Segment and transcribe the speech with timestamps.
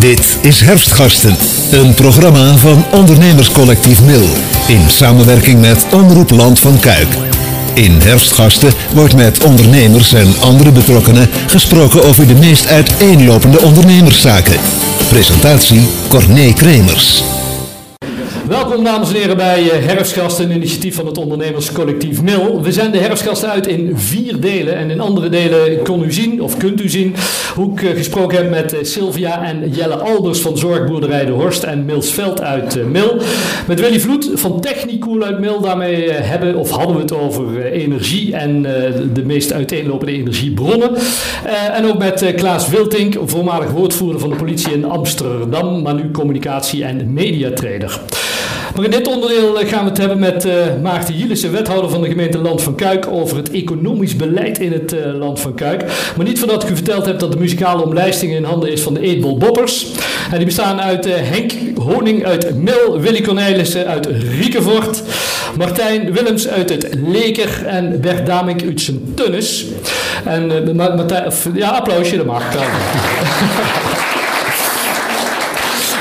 [0.00, 1.36] Dit is Herfstgasten,
[1.70, 4.28] een programma van ondernemerscollectief Mil
[4.66, 7.08] in samenwerking met Omroep Land van Kuik.
[7.74, 14.56] In Herfstgasten wordt met ondernemers en andere betrokkenen gesproken over de meest uiteenlopende ondernemerszaken.
[15.08, 17.22] Presentatie Corné Kremers.
[18.50, 22.62] Welkom dames en heren bij eh, Herfstgasten, een initiatief van het ondernemerscollectief MIL.
[22.62, 26.56] We zenden Herfstgasten uit in vier delen en in andere delen kon u zien, of
[26.56, 27.14] kunt u zien,
[27.54, 31.62] hoe ik eh, gesproken heb met eh, Sylvia en Jelle Albers van Zorgboerderij de Horst
[31.62, 33.16] en Milsveld uit Mil.
[33.66, 38.34] Met Willy Vloed van Technicool uit Mil, daarmee hebben of hadden we het over energie
[38.34, 38.62] en
[39.12, 40.90] de meest uiteenlopende energiebronnen.
[41.72, 46.84] En ook met Klaas Wiltink, voormalig woordvoerder van de politie in Amsterdam, maar nu communicatie-
[46.84, 48.00] en mediatrader.
[48.74, 50.52] Maar in dit onderdeel eh, gaan we het hebben met uh,
[50.82, 54.92] Maarten Jielissen, wethouder van de gemeente Land van Kuik, over het economisch beleid in het
[54.92, 55.84] uh, Land van Kuik.
[56.16, 58.94] Maar niet voordat ik u verteld heb dat de muzikale omlijsting in handen is van
[58.94, 59.86] de Eetbol Boppers.
[60.30, 64.06] En die bestaan uit Henk Honing uit Mil, Willy Cornelissen uit
[64.40, 65.02] Riekenvoort,
[65.56, 69.66] Martijn Willems uit het Leker en Bert Damink uit zijn Tunnis.
[70.24, 72.44] En Martijn, ja, applausje, dat mag.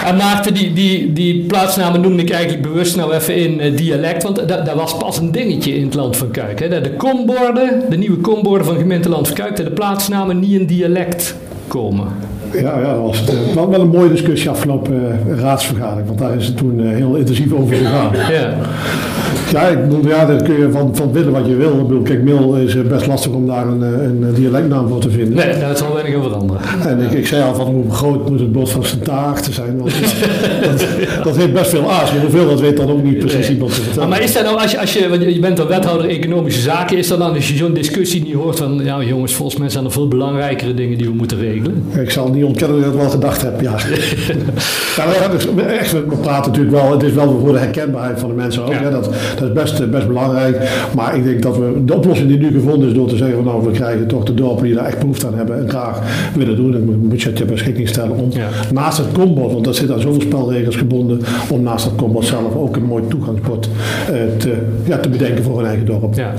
[0.06, 4.24] En Maarten, die, die, die plaatsnamen noemde ik eigenlijk bewust nou even in uh, dialect,
[4.24, 6.60] want dat, was pas een dingetje in het Land van Kuik.
[6.60, 6.82] Hè.
[6.82, 11.36] De komborden, de nieuwe komborden van gemeente Land van Kuik, de plaatsnamen niet in dialect
[11.68, 12.08] komen.
[12.54, 13.24] Ja, ja dat was
[13.56, 17.54] uh, wel een mooie discussie afgelopen uh, raadsvergadering, want daar is het toen heel intensief
[17.54, 18.12] over gegaan.
[18.34, 18.54] Ja.
[19.52, 21.72] Ja, ik bedoel, ja, daar kun je van, van willen wat je wil.
[21.72, 25.36] Ik bedoel, kijk, Mil is best lastig om daar een, een dialectnaam voor te vinden.
[25.36, 26.62] Nee, dat zal weinig veranderen.
[26.88, 29.78] En ik, ik zei al van hoe groot moet het bord van Sint te zijn.
[29.78, 30.86] Want, ja, dat,
[31.24, 32.12] dat, heeft best veel aas.
[32.12, 33.50] Maar hoeveel dat weet dan ook niet precies nee.
[33.50, 34.10] iemand te vertellen.
[34.10, 36.98] Maar is dat nou, als je, als je, want je bent een wethouder economische zaken,
[36.98, 39.86] is dat dan als je zo'n discussie niet hoort van, ja jongens, volgens mij zijn
[39.86, 41.84] er veel belangrijkere dingen die we moeten regelen?
[41.98, 43.76] Ik zal niet ontkennen dat ik dat wel gedacht heb, ja.
[44.98, 48.36] ja we, echt, we praten natuurlijk wel, het is wel voor de herkenbaarheid van de
[48.36, 48.74] mensen ook.
[48.74, 48.90] Ja.
[48.90, 50.70] dat, dat is best, best belangrijk.
[50.96, 53.46] Maar ik denk dat we de oplossing die nu gevonden is door te zeggen van
[53.46, 56.02] nou we krijgen toch de dorpen die daar echt behoefte aan hebben en graag
[56.36, 56.74] willen doen.
[56.74, 58.30] En een budget ter beschikking stellen om
[58.74, 62.56] naast het kombord, want dat zit aan zoveel spelregels gebonden, om naast het kombord zelf
[62.56, 63.70] ook een mooi toegangspot
[64.12, 64.54] uh, te,
[64.84, 66.14] ja, te bedenken voor een eigen dorp.
[66.14, 66.34] Ja.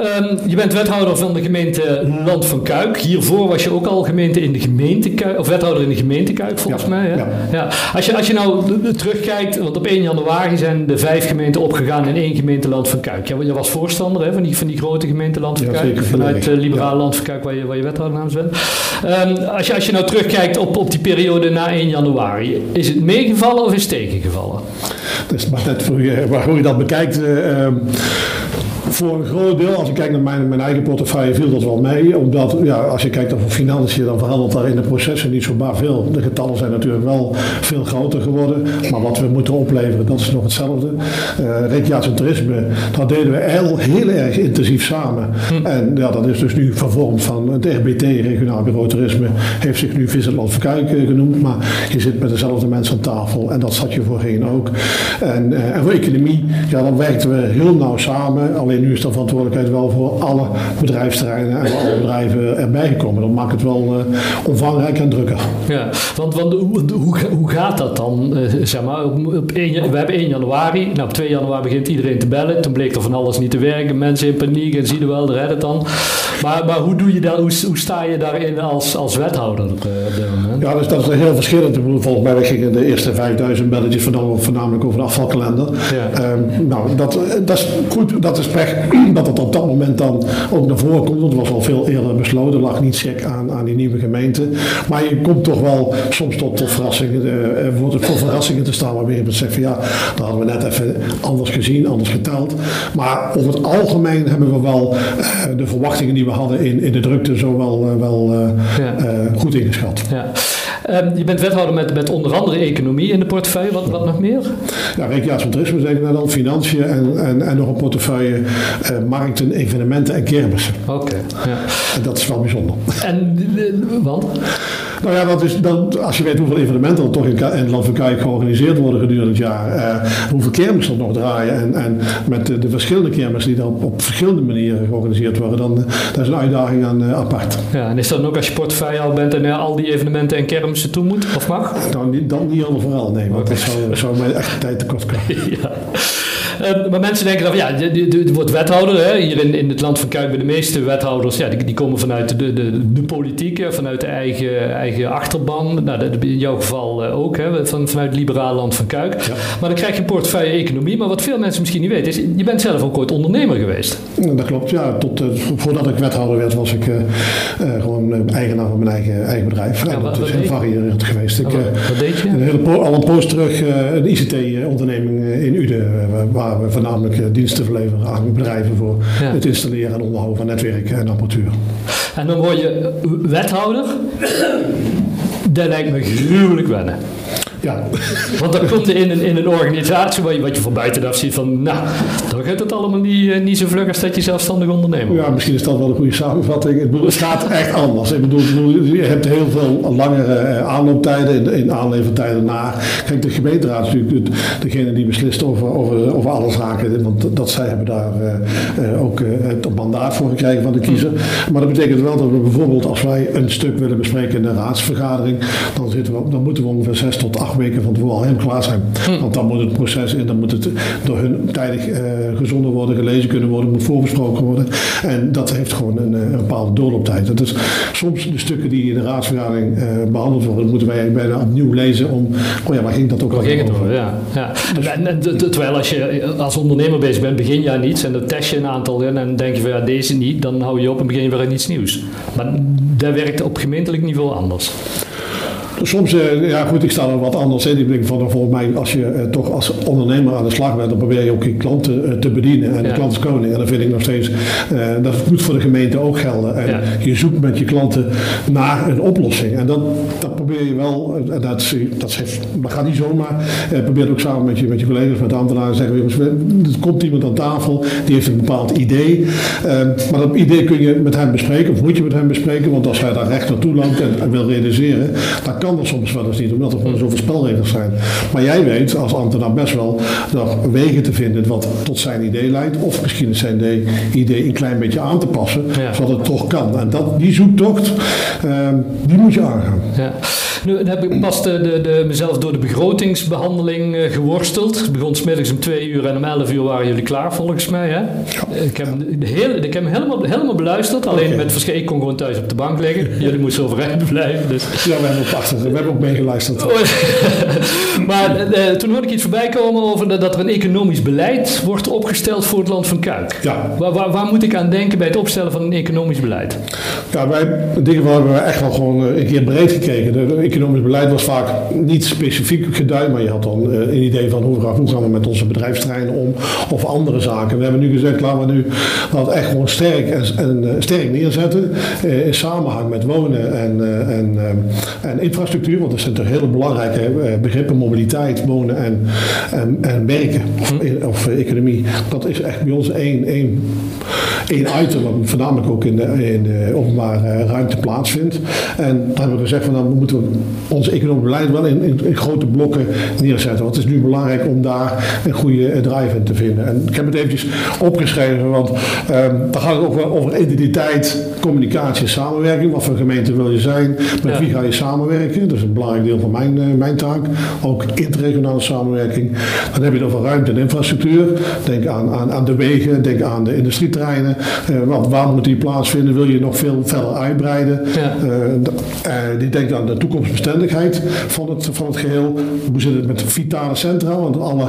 [0.00, 2.96] Um, je bent wethouder van de gemeente Land van Kuik.
[2.96, 6.32] Hiervoor was je ook al gemeente in de gemeente Kuik, of wethouder in de gemeente
[6.32, 7.06] Kuik volgens mij.
[7.06, 7.14] Hè?
[7.14, 7.28] Ja.
[7.52, 7.68] ja.
[7.94, 12.08] Als, je, als je nou terugkijkt, want op 1 januari zijn de vijf gemeenten opgegaan
[12.08, 13.28] in één gemeente Land van Kuik.
[13.28, 16.04] Ja, je was voorstander hè, van, die, van die grote gemeente Land van Kuik.
[16.04, 18.56] vanuit uh, Liberaal Land van Kuik, waar je, waar je wethouder namens bent.
[19.04, 22.88] Um, als, je, als je nou terugkijkt op, op die periode na 1 januari, is
[22.88, 24.60] het meegevallen of is het tegengevallen?
[25.28, 27.18] Dat is maar net voor je, hoe je dat bekijkt.
[27.18, 27.66] Uh,
[28.98, 31.80] voor een groot deel, als ik kijk naar mijn, mijn eigen portefeuille, viel dat wel
[31.80, 32.18] mee.
[32.18, 35.54] Omdat, ja, als je kijkt over financiën, dan verandert daar in de processen niet zo
[35.54, 36.10] maar veel.
[36.12, 38.66] De getallen zijn natuurlijk wel veel groter geworden.
[38.90, 40.90] Maar wat we moeten opleveren, dat is nog hetzelfde.
[41.40, 42.66] Uh, recreatiecentrisme,
[42.96, 45.30] dat deden we heel, heel erg intensief samen.
[45.48, 45.66] Hm.
[45.66, 49.96] En ja, dat is dus nu vervormd van het RBT, Regionaal Bureau Toerisme, heeft zich
[49.96, 51.42] nu Visitland Verkuik genoemd.
[51.42, 53.52] Maar je zit met dezelfde mensen aan tafel.
[53.52, 54.70] En dat zat je voorheen ook.
[55.20, 58.56] En, uh, en voor economie, ja, dan werkten we heel nauw samen.
[58.56, 60.46] Alleen nu is de verantwoordelijkheid wel voor alle
[60.80, 63.20] bedrijfsterreinen en alle bedrijven erbij gekomen.
[63.20, 65.38] Dan maakt het wel uh, omvangrijk en drukker.
[65.68, 68.38] Ja, want, want hoe, hoe, hoe gaat dat dan?
[68.38, 70.90] Uh, zeg maar, op 1, we hebben 1 januari.
[70.94, 72.62] Nou, op 2 januari begint iedereen te bellen.
[72.62, 73.98] Toen bleek er van alles niet te werken.
[73.98, 75.86] Mensen in paniek en zie je wel, red het dan.
[76.42, 79.84] Maar, maar hoe, doe je dat, hoe, hoe sta je daarin als, als wethouder op,
[79.84, 80.62] uh, dit moment?
[80.62, 81.78] Ja, dus dat is heel verschillend.
[81.98, 84.02] Volgens mij gingen de eerste 5000 belletjes
[84.36, 85.68] voornamelijk over de afvalkalender.
[86.14, 86.32] Ja.
[86.32, 88.77] Um, nou, dat, dat is goed, dat is pech
[89.14, 91.20] dat het op dat moment dan ook naar voren komt.
[91.20, 94.48] Want het was al veel eerder besloten, lag niet check aan, aan die nieuwe gemeente.
[94.88, 98.72] Maar je komt toch wel soms tot, tot verrassingen, uh, wordt het voor verrassingen te
[98.72, 99.78] staan waarmee je moet zeggen van ja,
[100.16, 102.54] dat hadden we net even anders gezien, anders geteld.
[102.94, 106.92] Maar over het algemeen hebben we wel uh, de verwachtingen die we hadden in, in
[106.92, 108.32] de drukte zo wel, wel
[108.78, 108.96] ja.
[109.36, 110.02] goed ingeschat.
[110.10, 110.32] Ja.
[110.90, 113.72] Um, je bent wethouder met, met onder andere economie in de portefeuille.
[113.72, 114.42] Wat, wat nog meer?
[114.96, 120.14] Ja, recreatiecentrisme zeggen we dan, financiën en, en, en nog een portefeuille uh, markten, evenementen
[120.14, 120.74] en kermissen.
[120.86, 121.16] Oké.
[121.46, 121.58] ja.
[121.96, 122.74] En dat is wel bijzonder.
[123.04, 123.48] En,
[124.02, 124.24] want?
[125.02, 127.84] Nou ja, dat is, dan, als je weet hoeveel evenementen er toch in, in Land
[127.84, 132.00] van Kuik georganiseerd worden gedurende het jaar, uh, hoeveel kermissen er nog draaien en, en
[132.28, 135.74] met de, de verschillende kermissen die dan op, op, verschillende manieren georganiseerd worden, dan
[136.12, 137.58] dat is een uitdaging aan uh, apart.
[137.72, 139.92] Ja, en is dat dan ook als je portefeuille al bent en uh, al die
[139.92, 141.92] evenementen en kermissen toe moet, of mag?
[141.92, 145.06] Nou, niet, dan niet allemaal vooral, nee, want dat zou, zou mij echt tijd tekort
[145.06, 145.50] komen.
[145.62, 145.70] ja.
[146.62, 149.06] Uh, maar mensen denken dan ja, je wordt wethouder.
[149.06, 149.18] Hè?
[149.20, 152.38] Hier in, in het land van bij de meeste wethouders, ja, die, die komen vanuit
[152.38, 155.84] de, de, de politiek, vanuit de eigen, eigen achterban.
[155.84, 157.66] Nou, dat, in jouw geval uh, ook, hè?
[157.66, 159.22] Van, vanuit het liberale land van Kuik.
[159.22, 159.34] Ja.
[159.60, 160.96] Maar dan krijg je een portefeuille economie.
[160.96, 163.98] Maar wat veel mensen misschien niet weten, is je bent zelf ook ooit ondernemer geweest.
[164.34, 164.92] Dat klopt, ja.
[164.98, 165.26] Tot, uh,
[165.56, 166.84] voordat ik wethouder werd, was ik
[167.80, 169.86] gewoon eigenaar van mijn eigen, eigen bedrijf.
[169.86, 171.38] Ja, dat is heel variërend geweest.
[171.38, 171.52] Ik, wat,
[171.88, 172.28] wat, deed je?
[172.28, 173.60] Een hele al een poos terug
[173.94, 180.00] een ICT-onderneming in Uden, waar we voornamelijk diensten verleveren aan bedrijven voor het installeren en
[180.00, 181.50] onderhouden van netwerken en apparatuur.
[182.16, 182.92] En dan word je
[183.22, 183.84] wethouder.
[185.50, 186.98] Dat lijkt me gruwelijk wennen.
[187.60, 187.82] Ja.
[188.40, 191.16] Want dan komt er in een, in een organisatie waar je, wat je van buitenaf
[191.16, 191.78] ziet van, nou,
[192.30, 195.30] dan gaat het allemaal niet, uh, niet zo vlug als dat je zelfstandig ondernemer Ja,
[195.30, 197.02] misschien is dat wel een goede samenvatting.
[197.04, 198.12] Het gaat echt anders.
[198.12, 198.40] Ik bedoel,
[198.82, 202.74] je hebt heel veel langere uh, aanlooptijden in, in aanlevertijden na.
[203.06, 204.28] Kijk, de gemeenteraad is natuurlijk
[204.60, 207.02] degene die beslist over, over, over alle zaken.
[207.02, 208.12] Want dat zij hebben daar
[208.80, 211.10] uh, ook het mandaat voor gekregen van de kiezer.
[211.52, 214.52] Maar dat betekent wel dat we bijvoorbeeld als wij een stuk willen bespreken in de
[214.52, 215.38] raadsvergadering,
[215.74, 218.46] dan, zitten we, dan moeten we ongeveer zes tot acht weken van tevoren al helemaal
[218.46, 218.82] klaar zijn.
[219.04, 219.20] Hm.
[219.20, 220.68] Want dan moet het proces in, dan moet het
[221.04, 221.98] door hun tijdig uh,
[222.36, 224.66] gezonden worden, gelezen kunnen worden, moet voorbesproken worden.
[225.02, 227.26] En dat heeft gewoon een, eh, een bepaalde doorlooptijd.
[227.26, 227.54] Dat is
[227.92, 232.10] soms de stukken die in de raadsvergadering uh, behandeld worden, moeten wij bijna opnieuw lezen
[232.10, 232.28] om,
[232.66, 233.92] oh ja, waar ging dat ook al over?
[233.92, 234.52] Ja, ja.
[235.04, 235.20] En,
[235.50, 238.56] terwijl als je als ondernemer bezig bent, begin je aan iets en dan test je
[238.56, 241.06] een aantal in en denk je van ja, deze niet, dan hou je op en
[241.06, 242.02] begin je weer aan iets nieuws.
[242.36, 242.52] Maar
[242.96, 244.72] dat werkt op gemeentelijk niveau anders.
[245.82, 247.78] Soms, uh, ja goed, ik sta er wat anders in.
[247.78, 250.88] Ik denk van, volgens mij, als je uh, toch als ondernemer aan de slag bent,
[250.88, 252.76] dan probeer je ook je klanten uh, te bedienen.
[252.76, 252.88] En ja.
[252.88, 253.52] de klant is koning.
[253.52, 254.30] En dan vind ik nog steeds,
[255.02, 256.56] dat moet voor de gemeente ook gelden.
[256.56, 256.80] En ja.
[257.00, 258.06] je zoekt met je klanten
[258.52, 259.56] naar een oplossing.
[259.56, 259.80] En dat,
[260.20, 262.18] dat probeer je wel, en dat, dat,
[262.60, 263.44] dat gaat niet zomaar.
[263.84, 267.02] probeer ook samen met je, met je collega's, met de ambtenaren, zeggen jongens, er komt
[267.02, 269.26] iemand aan tafel, die heeft een bepaald idee.
[270.10, 272.86] maar dat idee kun je met hem bespreken, of moet je met hem bespreken, want
[272.86, 275.10] als hij daar recht naartoe loopt en wil realiseren,
[275.44, 277.90] dan kan kan soms wel eens niet, omdat er gewoon zoveel spelregels zijn.
[278.32, 280.00] Maar jij weet als ambtenaar best wel
[280.32, 283.62] nog wegen te vinden wat tot zijn idee leidt, of misschien zijn
[284.14, 286.78] idee een klein beetje aan te passen, zodat het toch kan.
[286.78, 287.92] En dat, die zoektocht,
[288.44, 288.68] uh,
[289.06, 289.80] die moet je aangaan.
[289.96, 290.12] Ja.
[290.64, 294.80] Nu heb ik pas de, de, de, mezelf door de begrotingsbehandeling uh, geworsteld.
[294.80, 297.88] Het begon smiddags om twee uur en om elf uur waren jullie klaar volgens mij.
[297.88, 298.00] Hè?
[298.00, 298.64] Ja.
[298.64, 298.88] Ik heb,
[299.18, 301.06] de hele, ik heb hem helemaal, helemaal beluisterd.
[301.06, 301.36] Alleen okay.
[301.36, 303.08] met verschil, ik kon gewoon thuis op de bank liggen.
[303.18, 304.48] Jullie moesten overeind blijven.
[304.48, 304.84] Dus.
[304.84, 306.64] Ja, we hebben ook achter, we hebben ook meegeluisterd.
[308.06, 311.88] maar uh, toen hoorde ik iets voorbij komen over dat, er een economisch beleid wordt
[311.88, 313.38] opgesteld voor het land van Kuik.
[313.42, 313.74] Ja.
[313.78, 316.58] Waar, waar, waar, moet ik aan denken bij het opstellen van een economisch beleid?
[317.10, 320.12] Ja, wij, geval hebben we echt wel gewoon een keer breed gekeken.
[320.12, 324.30] De, economisch beleid was vaak niet specifiek geduid, maar je had dan uh, een idee
[324.30, 326.34] van hoe, hoe gaan we met onze bedrijfsterreinen om
[326.70, 327.56] of andere zaken.
[327.56, 328.66] We hebben nu gezegd, laten we nu
[329.12, 331.70] dat echt gewoon sterk, en, en uh, sterk neerzetten
[332.04, 334.38] uh, in samenhang met wonen en, en,
[335.02, 337.10] en infrastructuur, want dat zijn toch hele belangrijke
[337.42, 339.00] begrippen, mobiliteit, wonen en,
[339.50, 340.74] en, en werken of,
[341.06, 341.84] of economie.
[342.08, 343.62] Dat is echt bij ons één, één,
[344.48, 348.38] één item, wat voornamelijk ook in de, in de openbare ruimte plaatsvindt.
[348.76, 350.37] En dan hebben we gezegd van dan moeten we
[350.68, 352.86] ons economisch beleid wel in, in, in, grote blokken
[353.22, 353.64] neerzetten.
[353.64, 356.66] Want het is nu belangrijk om daar een goede drive in te vinden.
[356.66, 357.46] En ik heb het eventjes
[357.80, 362.72] opgeschreven, want um, dan gaat het ook wel over identiteit, communicatie en samenwerking.
[362.72, 363.96] Wat voor gemeente wil je zijn?
[364.22, 364.38] Met ja.
[364.38, 365.48] wie ga je samenwerken?
[365.48, 367.20] Dat is een belangrijk deel van mijn, uh, mijn taak.
[367.62, 369.32] Ook interregionale samenwerking.
[369.74, 371.26] Dan heb je het over ruimte en infrastructuur.
[371.64, 374.36] Denk aan, aan, aan de wegen, denk aan de industrieterreinen.
[374.70, 376.14] Uh, want waar moet die plaatsvinden?
[376.14, 377.80] Wil je nog veel verder uitbreiden?
[377.94, 378.16] Ja.
[378.24, 379.96] Uh, die denkt aan de
[380.28, 382.34] toekomstbestendigheid van het, van het geheel.
[382.72, 384.20] Hoe zit het met vitale centra?
[384.20, 384.64] Want alle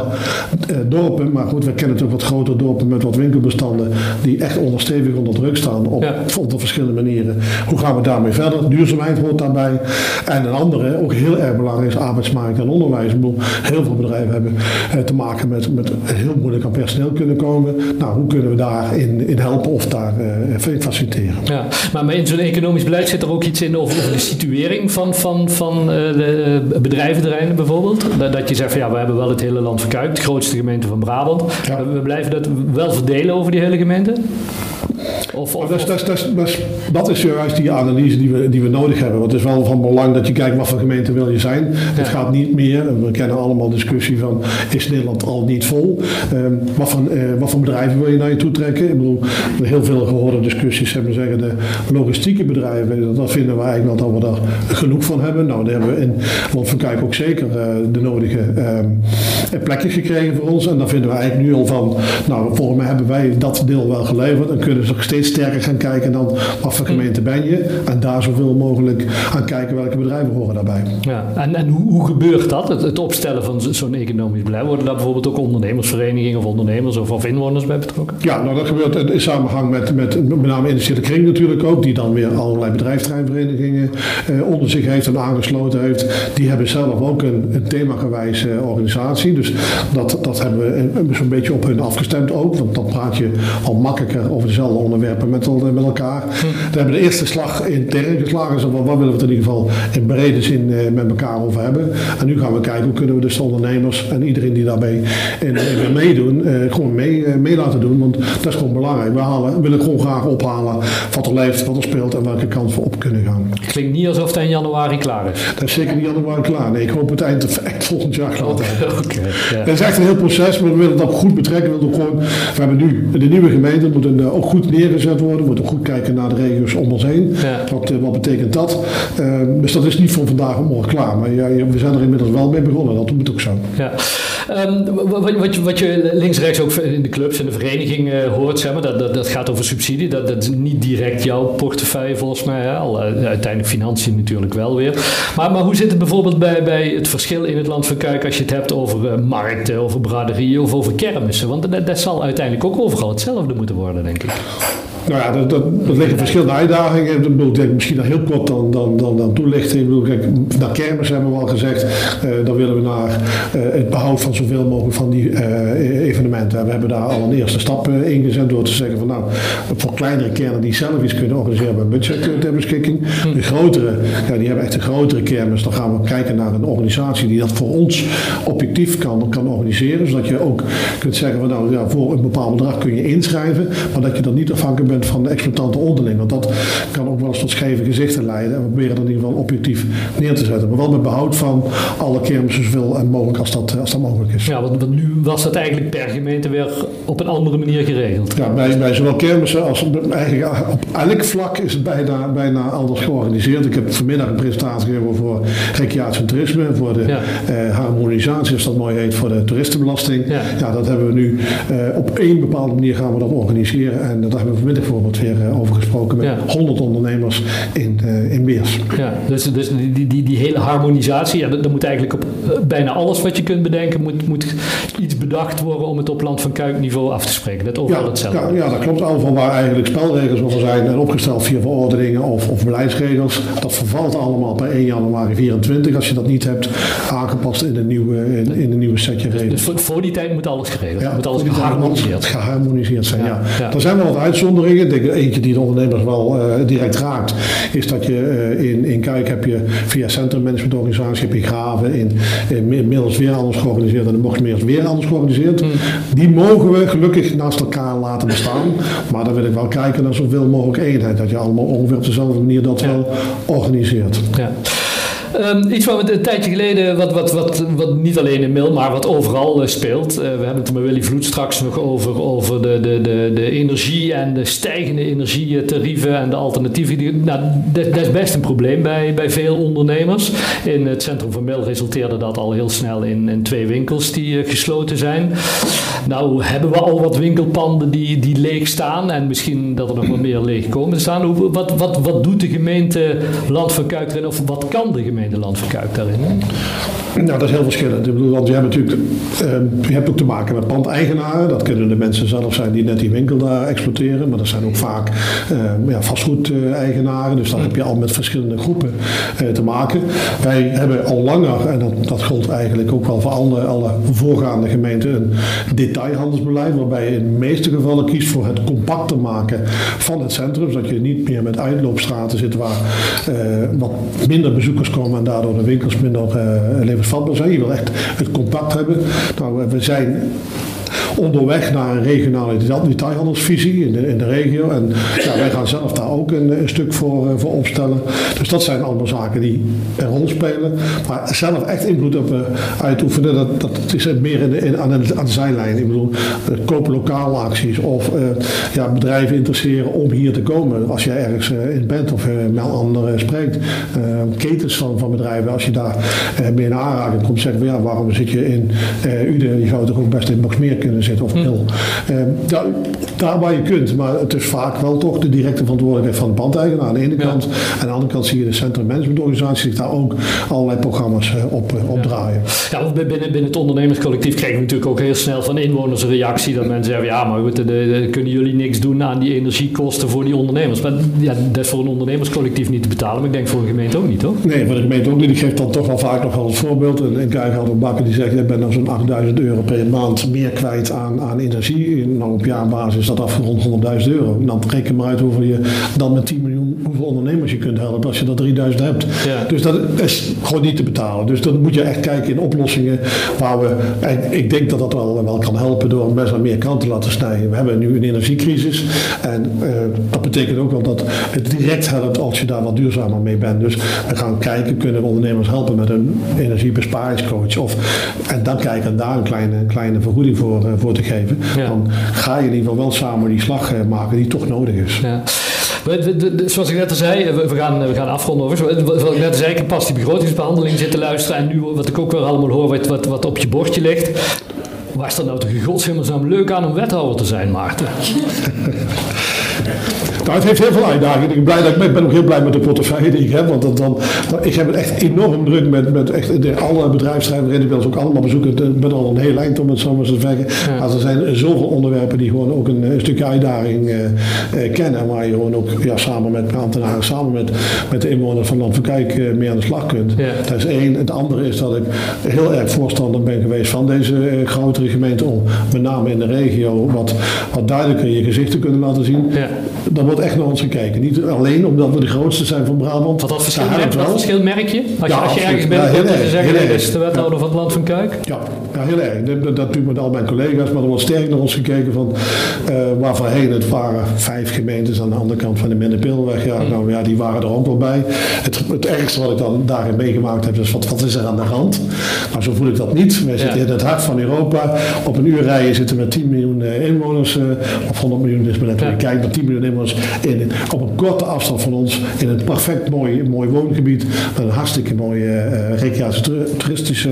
[0.72, 4.58] uh, dorpen, maar goed, we kennen natuurlijk wat grotere dorpen met wat winkelbestanden die echt
[4.58, 6.16] onderstevig onder druk staan op, ja.
[6.39, 7.38] op verschillende manieren.
[7.68, 8.70] Hoe gaan we daarmee verder?
[8.70, 9.82] Duurzaamheid hoort daarbij.
[10.25, 13.12] En een andere, ook heel erg belangrijk, is arbeidsmarkt en onderwijs.
[13.12, 14.56] Ik bedoel, heel veel bedrijven hebben
[14.96, 17.75] uh, te maken met, met heel moeilijk aan personeel kunnen komen.
[18.00, 21.36] Nou, hoe kunnen we daarin in helpen of daar uh, faciliteren?
[21.44, 24.92] Ja, maar in zo'n economisch beleid zit er ook iets in over, over de situering
[24.92, 28.06] van, van, van uh, de bedrijventerreinen bijvoorbeeld.
[28.18, 30.88] Dat je zegt van ja, we hebben wel het hele land verkuikt, de grootste gemeente
[30.88, 31.44] van Brabant.
[31.65, 31.86] Ja.
[31.86, 34.13] We blijven dat wel verdelen over die hele gemeente?
[35.34, 36.60] Of, Maar of, dat, is, dat, is, dat, is, dat, is,
[36.92, 39.20] dat is juist die analyse die we, die we nodig hebben.
[39.20, 41.68] Want het is wel van belang dat je kijkt wat voor gemeente wil je zijn.
[41.72, 46.00] Het gaat niet meer, en we kennen allemaal discussie van is Nederland al niet vol?
[46.34, 48.84] Ehm, wat, voor, eh, wat voor bedrijven wil je naar je toe trekken?
[48.90, 49.20] Ik bedoel,
[49.64, 51.52] heel veel gehoorde discussies, maar zeggen, de
[51.94, 55.46] logistieke bedrijven, dat vinden we eigenlijk wel dat we daar genoeg van hebben.
[55.46, 56.14] Nou, daar hebben we in
[56.54, 57.54] Land van Kuik ook zeker uh,
[57.92, 58.86] de nodige ehm,
[59.64, 60.68] plekjes gekregen voor ons.
[60.68, 61.96] En daar vinden we eigenlijk nu al van,
[62.28, 64.50] nou, volgens mij hebben wij dat deel wel geleverd.
[64.50, 67.82] En kunnen ze steeds sterker gaan kijken dan wat voor gemeente ben je.
[67.86, 70.84] En daar zoveel mogelijk aan kijken welke bedrijven horen daarbij.
[71.01, 74.66] Ja, en, en hoe, hoe gebeurt dat, het, het opstellen van zo'n economisch beleid?
[74.66, 78.18] Worden daar bijvoorbeeld ook ondernemersverenigingen of ondernemers of, of inwoners bij betrokken?
[78.22, 81.94] Ja, nou dat gebeurt in samenhang met, met met name Industriële Kring natuurlijk ook, die
[81.94, 83.92] dan weer allerlei bedrijfsterreinverenigingen
[84.28, 86.32] eh, onder zich heeft en aangesloten heeft.
[86.34, 89.34] Die hebben zelf ook een, een themagewijze organisatie.
[89.34, 89.54] Dus
[89.94, 90.60] dat, dat hebben
[91.08, 92.56] we zo'n beetje op hun afgestemd ook.
[92.56, 93.32] Want dan praat je
[93.63, 95.29] al makkelijker over dezelfde onderwerpen met,
[95.74, 96.22] met elkaar.
[96.22, 96.72] Hm.
[96.72, 98.60] We hebben de eerste slag intern geslagen.
[98.60, 101.41] Zo van, wat willen we het in ieder geval in brede zin eh, met elkaar
[101.41, 101.91] over hebben.
[102.20, 105.01] En nu gaan we kijken hoe kunnen we dus de ondernemers en iedereen die daarbij
[105.39, 108.00] in, in meedoen, eh, gewoon mee, eh, mee laten doen.
[108.00, 109.13] Want dat is gewoon belangrijk.
[109.13, 110.75] We halen, willen gewoon graag ophalen
[111.15, 113.53] wat er leeft, wat er speelt en welke kant we op kunnen gaan.
[113.68, 115.53] Klinkt niet alsof het in januari klaar is.
[115.56, 116.72] Dat is zeker niet januari klaar.
[116.72, 118.88] Nee, ik hoop het eind, eind volgend jaar klaar te hebben.
[119.00, 119.65] Okay.
[119.65, 121.72] Dat is echt een heel proces, maar we willen dat goed betrekken.
[121.72, 125.39] We, willen gewoon, we hebben nu de nieuwe gemeente, moeten ook goed neergezet worden.
[125.39, 127.36] We moeten goed kijken naar de regio's om ons heen.
[127.41, 127.63] Ja.
[127.72, 128.79] Wat, uh, wat betekent dat?
[129.19, 131.17] Uh, dus dat is niet van vandaag op morgen klaar.
[131.17, 132.96] Maar ja, we zijn er inmiddels wel mee begonnen.
[132.96, 133.51] Dat moet ook zo.
[133.77, 133.91] Ja.
[134.67, 138.60] Um, wat, wat, je, wat je links-rechts ook in de clubs en de vereniging hoort,
[138.60, 140.08] zeg maar, dat, dat, dat gaat over subsidie.
[140.08, 142.62] Dat, dat is niet direct jouw portefeuille volgens mij.
[142.62, 142.75] Hè?
[142.75, 144.93] Al, uiteindelijk financiën natuurlijk wel weer.
[145.36, 148.25] Maar, maar hoe zit het bijvoorbeeld bij, bij het verschil in het land van Kuik
[148.25, 151.48] als je het hebt over markten, over braderieën of over kermissen?
[151.48, 154.31] Want dat, dat zal uiteindelijk ook overal hetzelfde moeten worden, denk ik.
[155.08, 157.15] Nou ja, dat, dat, dat liggen verschillende uitdagingen.
[157.15, 159.79] Ik bedoel, denk misschien nog heel kort dan, dan, dan, dan toelichten.
[159.79, 160.25] Ik bedoel, kijk,
[160.60, 161.86] naar kermis hebben we al gezegd.
[162.25, 163.10] Uh, dan willen we naar
[163.56, 166.65] uh, het behoud van zoveel mogelijk van die uh, evenementen.
[166.65, 169.24] We hebben daar al een eerste stap in gezet door te zeggen van nou,
[169.75, 173.00] voor kleinere kernen die zelf iets kunnen organiseren, een budget ter beschikking.
[173.34, 173.91] De grotere,
[174.29, 175.63] ja, die hebben echt een grotere kermis.
[175.63, 178.06] Dan gaan we kijken naar een organisatie die dat voor ons
[178.46, 180.08] objectief kan, kan organiseren.
[180.08, 180.63] Zodat je ook
[181.00, 184.22] kunt zeggen van nou, ja, voor een bepaald bedrag kun je inschrijven, maar dat je
[184.22, 186.17] dan niet afhankelijk bent van de exploitante onderling.
[186.17, 186.51] Want dat
[186.91, 188.55] kan ook wel eens tot scheve gezichten leiden.
[188.55, 189.86] En we proberen dat in ieder geval objectief
[190.19, 190.69] neer te zetten.
[190.69, 191.63] Maar wel met behoud van
[191.98, 194.46] alle kermissen zoveel mogelijk als dat, als dat mogelijk is.
[194.46, 198.38] Ja, want, want, nu was dat eigenlijk per gemeente weer op een andere manier geregeld.
[198.38, 203.00] Ja, bij, bij zowel kermissen als eigenlijk op elk vlak is het bijna, bijna anders
[203.00, 203.65] georganiseerd.
[203.65, 206.67] Ik heb vanmiddag een presentatie gegeven voor recreatie en toerisme.
[206.74, 207.19] Voor de ja.
[207.48, 210.27] eh, harmonisatie, als dat mooi heet, voor de toeristenbelasting.
[210.27, 214.01] Ja, ja dat hebben we nu eh, op één bepaalde manier gaan we dat organiseren.
[214.10, 216.38] En dat hebben we vanmiddag bijvoorbeeld weer uh, over gesproken met ja.
[216.48, 217.43] 100 ondernemers
[217.74, 218.79] in, uh, in Beers.
[218.98, 222.91] Ja, dus, dus die, die, die hele harmonisatie, ja, dat, moet eigenlijk op uh, bijna
[222.91, 224.45] alles wat je kunt bedenken, moet, moet
[225.00, 227.65] iets bedacht worden om het op land van Kuik niveau af te spreken.
[227.65, 228.39] Dat overal ja, hetzelfde.
[228.39, 229.01] Ja, ja, dat klopt.
[229.01, 233.41] Al van waar eigenlijk spelregels over zijn en opgesteld via verordeningen of, of beleidsregels.
[233.62, 236.69] Dat vervalt allemaal per 1 januari 24 als je dat niet hebt
[237.12, 239.50] aangepast in een nieuwe, in, in een nieuwe setje regels.
[239.50, 242.25] Dus voor, voor, die tijd moet alles geregeld ja, moet alles geharmoniseerd.
[242.25, 243.25] geharmoniseerd zijn.
[243.25, 243.74] Ja, ja.
[243.74, 244.69] Er zijn wel wat uitzonderingen.
[244.70, 247.34] Ik denk eentje die de ondernemers wel uh, direct raakt,
[247.74, 248.14] is dat je
[248.60, 252.12] uh, in, in Kuik heb je via centrummanagementorganisatie heb je graven in,
[252.50, 255.62] in inmiddels weer anders georganiseerd en de mocht meer weer anders georganiseerd.
[255.62, 255.70] Mm.
[256.14, 258.72] Die mogen we gelukkig naast elkaar laten bestaan.
[259.12, 261.18] Maar dan wil ik wel kijken naar zoveel mogelijk eenheid.
[261.18, 262.88] Dat je allemaal ongeveer op dezelfde manier dat ja.
[262.88, 263.08] wel
[263.46, 264.20] organiseert.
[264.38, 264.52] Ja.
[265.38, 268.74] Um, iets wat we een tijdje geleden, wat, wat, wat, wat niet alleen in Mil,
[268.74, 270.12] maar wat overal uh, speelt.
[270.12, 273.51] Uh, we hebben het met Willy Vloed straks nog over, over de, de, de, de
[273.51, 276.98] energie en de stijgende energietarieven en de alternatieven.
[276.98, 277.39] Die, nou,
[277.71, 280.31] dat, is best een probleem bij, bij veel ondernemers.
[280.65, 284.36] In het centrum van Mil resulteerde dat al heel snel in, in twee winkels die
[284.36, 285.31] uh, gesloten zijn.
[286.07, 290.07] Nou hebben we al wat winkelpanden die, die leeg staan en misschien dat er nog
[290.07, 291.51] wat meer leeg komen te staan.
[291.51, 293.17] Wat, wat, wat doet de gemeente
[293.50, 296.20] Land van Kuik erin of wat kan de gemeente Land van Kuik daarin?
[297.16, 298.08] Nou, dat is heel verschillend.
[298.08, 298.98] Ik bedoel, want je hebt natuurlijk
[299.44, 301.50] uh, je hebt ook te maken met pandeigenaren.
[301.50, 304.30] Dat kunnen de mensen zelf zijn die net die winkel daar exploiteren.
[304.30, 305.10] Maar dat zijn ook vaak
[305.52, 305.58] uh,
[305.88, 307.36] ja, vastgoedeigenaren.
[307.36, 308.94] Dus daar heb je al met verschillende groepen
[309.42, 310.02] uh, te maken.
[310.42, 314.70] Wij hebben al langer, en dat, dat geldt eigenlijk ook wel voor alle, alle voorgaande
[314.70, 315.32] gemeenten, een
[315.76, 316.76] detailhandelsbeleid.
[316.76, 319.62] Waarbij je in de meeste gevallen kiest voor het compacter maken
[319.98, 320.72] van het centrum.
[320.72, 322.78] Zodat je niet meer met uitloopstraten zit waar
[323.78, 323.92] wat
[324.28, 326.22] minder bezoekers komen en daardoor de winkels minder
[326.84, 327.51] levensvatbaar zijn.
[327.51, 328.98] Je wil echt het compact hebben.
[329.39, 330.32] Nou, we zijn
[331.18, 334.70] onderweg naar een regionale detailhandelsvisie in de, in de regio.
[334.70, 334.92] En
[335.24, 338.01] ja, wij gaan zelf daar ook een, stuk voor, voor opstellen.
[338.38, 339.66] Dus dat zijn allemaal zaken die
[339.98, 340.74] een rol spelen.
[341.08, 342.34] Maar zelf echt invloed op
[342.82, 345.78] uitoefenen, dat, dat is meer in, in, aan, de, aan de zijlijn.
[345.78, 346.10] Ik bedoel,
[346.66, 348.12] kopen lokaal acties of
[348.74, 350.89] ja, bedrijven interesseren om hier te komen.
[350.89, 353.58] Als jij ergens in bent of met anderen spreekt.
[354.38, 355.96] ketens van, van bedrijven, als je daar
[356.56, 358.72] meer aanraking komt, zeggen we ja, waarom zit je in
[359.28, 359.60] Uden?
[359.60, 361.65] Je zou toch ook best in Boxmeer kunnen zitten of Pil.
[362.06, 362.13] Hm.
[362.48, 362.65] daar,
[363.18, 366.34] daar waar je kunt, maar het is vaak wel toch de directe verantwoordelijkheid van de
[366.34, 367.44] pandeigenaar aan de ene kant.
[367.46, 370.15] En aan de andere kant zie je de Centrum Managementorganisatie zich daar ook
[370.50, 372.41] allerlei programma's op, op draaien.
[372.72, 376.56] Ja, binnen, binnen het ondernemerscollectief krijgen we natuurlijk ook heel snel van inwoners een reactie
[376.56, 380.10] dat mensen zeggen, ja maar goed, de, de, kunnen jullie niks doen aan die energiekosten
[380.10, 380.82] voor die ondernemers.
[380.82, 383.68] Maar ja, dat is voor een ondernemerscollectief niet te betalen, maar ik denk voor een
[383.68, 384.46] gemeente ook niet, toch?
[384.46, 385.29] Nee, voor de gemeente ook niet.
[385.29, 387.00] Ik geef dan toch wel vaak nog wel een voorbeeld.
[387.00, 387.38] Een, een
[387.70, 391.22] een bakker die zegt, ik ben dan zo'n 8000 euro per maand meer kwijt aan,
[391.22, 392.24] aan energie.
[392.24, 393.63] Op jaarbasis is dat afgerond
[394.05, 394.46] 100.000 euro.
[394.46, 396.49] Dan reken maar uit hoeveel je dan met 10 miljoen,
[397.00, 399.06] hoeveel ondernemers je kunt helpen als je dat 3000 hebt.
[399.25, 399.44] Ja.
[399.48, 401.25] Dus dat is gewoon niet te betalen.
[401.25, 403.00] Dus dan moet je echt kijken in oplossingen
[403.38, 403.75] waar we,
[404.29, 407.12] ik denk dat dat wel, wel kan helpen door best wel meer kant te laten
[407.12, 407.50] snijden.
[407.50, 408.86] We hebben nu een energiecrisis
[409.22, 409.70] en uh,
[410.10, 413.60] dat betekent ook wel dat het direct helpt als je daar wat duurzamer mee bent.
[413.60, 413.75] Dus
[414.08, 417.75] we gaan kijken, kunnen we ondernemers helpen met een energiebesparingscoach of,
[418.27, 421.38] en dan kijken daar een kleine, kleine vergoeding voor, uh, voor te geven.
[421.56, 424.75] Dan ga je in ieder geval wel samen die slag uh, maken die toch nodig
[424.75, 425.00] is.
[425.00, 425.24] Ja.
[426.46, 428.86] Zoals ik net al zei, we gaan, we gaan afronden over.
[428.86, 431.38] Wat ik net al zei, ik pas die begrotingsbehandeling zitten luisteren.
[431.41, 434.12] En nu wat ik ook wel allemaal hoor, wat, wat, wat op je bordje ligt.
[434.93, 437.88] Waar is dat nou toch in leuk aan om wethouder te zijn, Maarten?
[440.29, 441.29] Nou, het heeft heel veel uitdagingen.
[441.29, 443.48] Ik ben, blij dat ik, ben ook heel blij met de portefeuille die ik heb.
[443.48, 443.98] Want dan,
[444.41, 447.62] ik heb het echt enorm druk met, met echt de, alle bedrijfsrijden.
[447.62, 448.50] Ik ze ook allemaal bezoeken.
[448.50, 450.45] Ik ben al een heel eind om het zo maar te zeggen.
[450.79, 455.07] Maar er zijn zoveel onderwerpen die gewoon ook een, een stukje uitdaging uh, uh, kennen.
[455.07, 457.51] Waar je gewoon ook ja, samen met ambtenaren, samen met,
[457.91, 460.13] met de inwoners van Land van Kijk uh, mee aan de slag kunt.
[460.48, 460.95] Dat is één.
[460.95, 461.83] Het andere is dat ik
[462.27, 465.25] heel erg voorstander ben geweest van deze grotere gemeente.
[465.25, 465.43] Om
[465.74, 467.13] met name in de regio wat,
[467.53, 469.25] wat duidelijker je gezicht te kunnen laten zien.
[469.29, 469.48] Ja.
[469.91, 471.02] Dan wordt echt naar ons gekeken.
[471.02, 473.22] Niet alleen omdat we de grootste zijn van Brabant.
[473.22, 474.84] Wat dat verschil, merk, verschil merk je?
[475.00, 477.58] Als, je, als je ergens bent, ja, te zeggen, dit is de wethouder van het
[477.58, 478.18] land van Kuik?
[478.22, 478.38] Ja,
[478.74, 479.24] ja heel erg.
[479.24, 481.94] Dat, dat doe ik met al mijn collega's, maar er wordt sterk naar ons gekeken
[481.94, 482.14] van
[482.70, 486.46] uh, waar voorheen het waren vijf gemeentes aan de andere kant van de Minnepilweg.
[486.46, 486.70] Ja, mm.
[486.70, 488.04] nou ja, die waren er ook wel bij.
[488.44, 491.36] Het, het ergste wat ik dan daarin meegemaakt heb, is wat, wat is er aan
[491.36, 491.82] de rand?
[492.32, 493.26] Nou, zo voel ik dat niet.
[493.26, 494.75] Wij zitten in het hart van Europa.
[495.05, 497.44] Op een uur rijden zitten met 10 miljoen uh, inwoners, uh,
[497.90, 501.24] of 100 miljoen is maar net kijkt, maar 10 miljoen inwoners in, op een korte
[501.24, 504.05] afstand van ons in een perfect mooi, mooi woongebied.
[504.35, 507.09] Met een hartstikke mooie uh, recreatie toeristische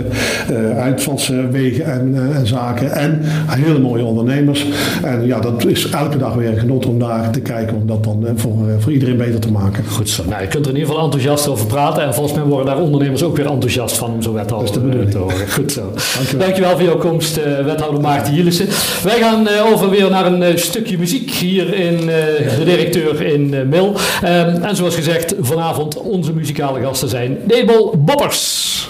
[0.51, 2.91] uh, uitvalswegen en, uh, en, zaken.
[2.91, 4.65] En hele mooie ondernemers.
[5.03, 7.77] En ja, dat is elke dag weer een genot om daar te kijken.
[7.77, 9.83] Om dat dan voor, voor iedereen beter te maken.
[9.85, 10.23] Goed zo.
[10.29, 12.03] Nou, je kunt er in ieder geval enthousiast over praten.
[12.03, 15.49] En volgens mij worden daar ondernemers ook weer enthousiast van om zo wethouder te horen.
[15.49, 15.93] Goed zo.
[16.15, 18.67] Dankjewel, Dankjewel voor jouw komst, wethouder Maarten Jilissen.
[19.03, 21.97] Wij gaan over weer naar een stukje muziek hier in
[22.65, 23.95] de directeur in uh, Mil.
[24.23, 28.89] Um, en zoals gezegd, vanavond onze muzikale gasten zijn Nebel Boppers.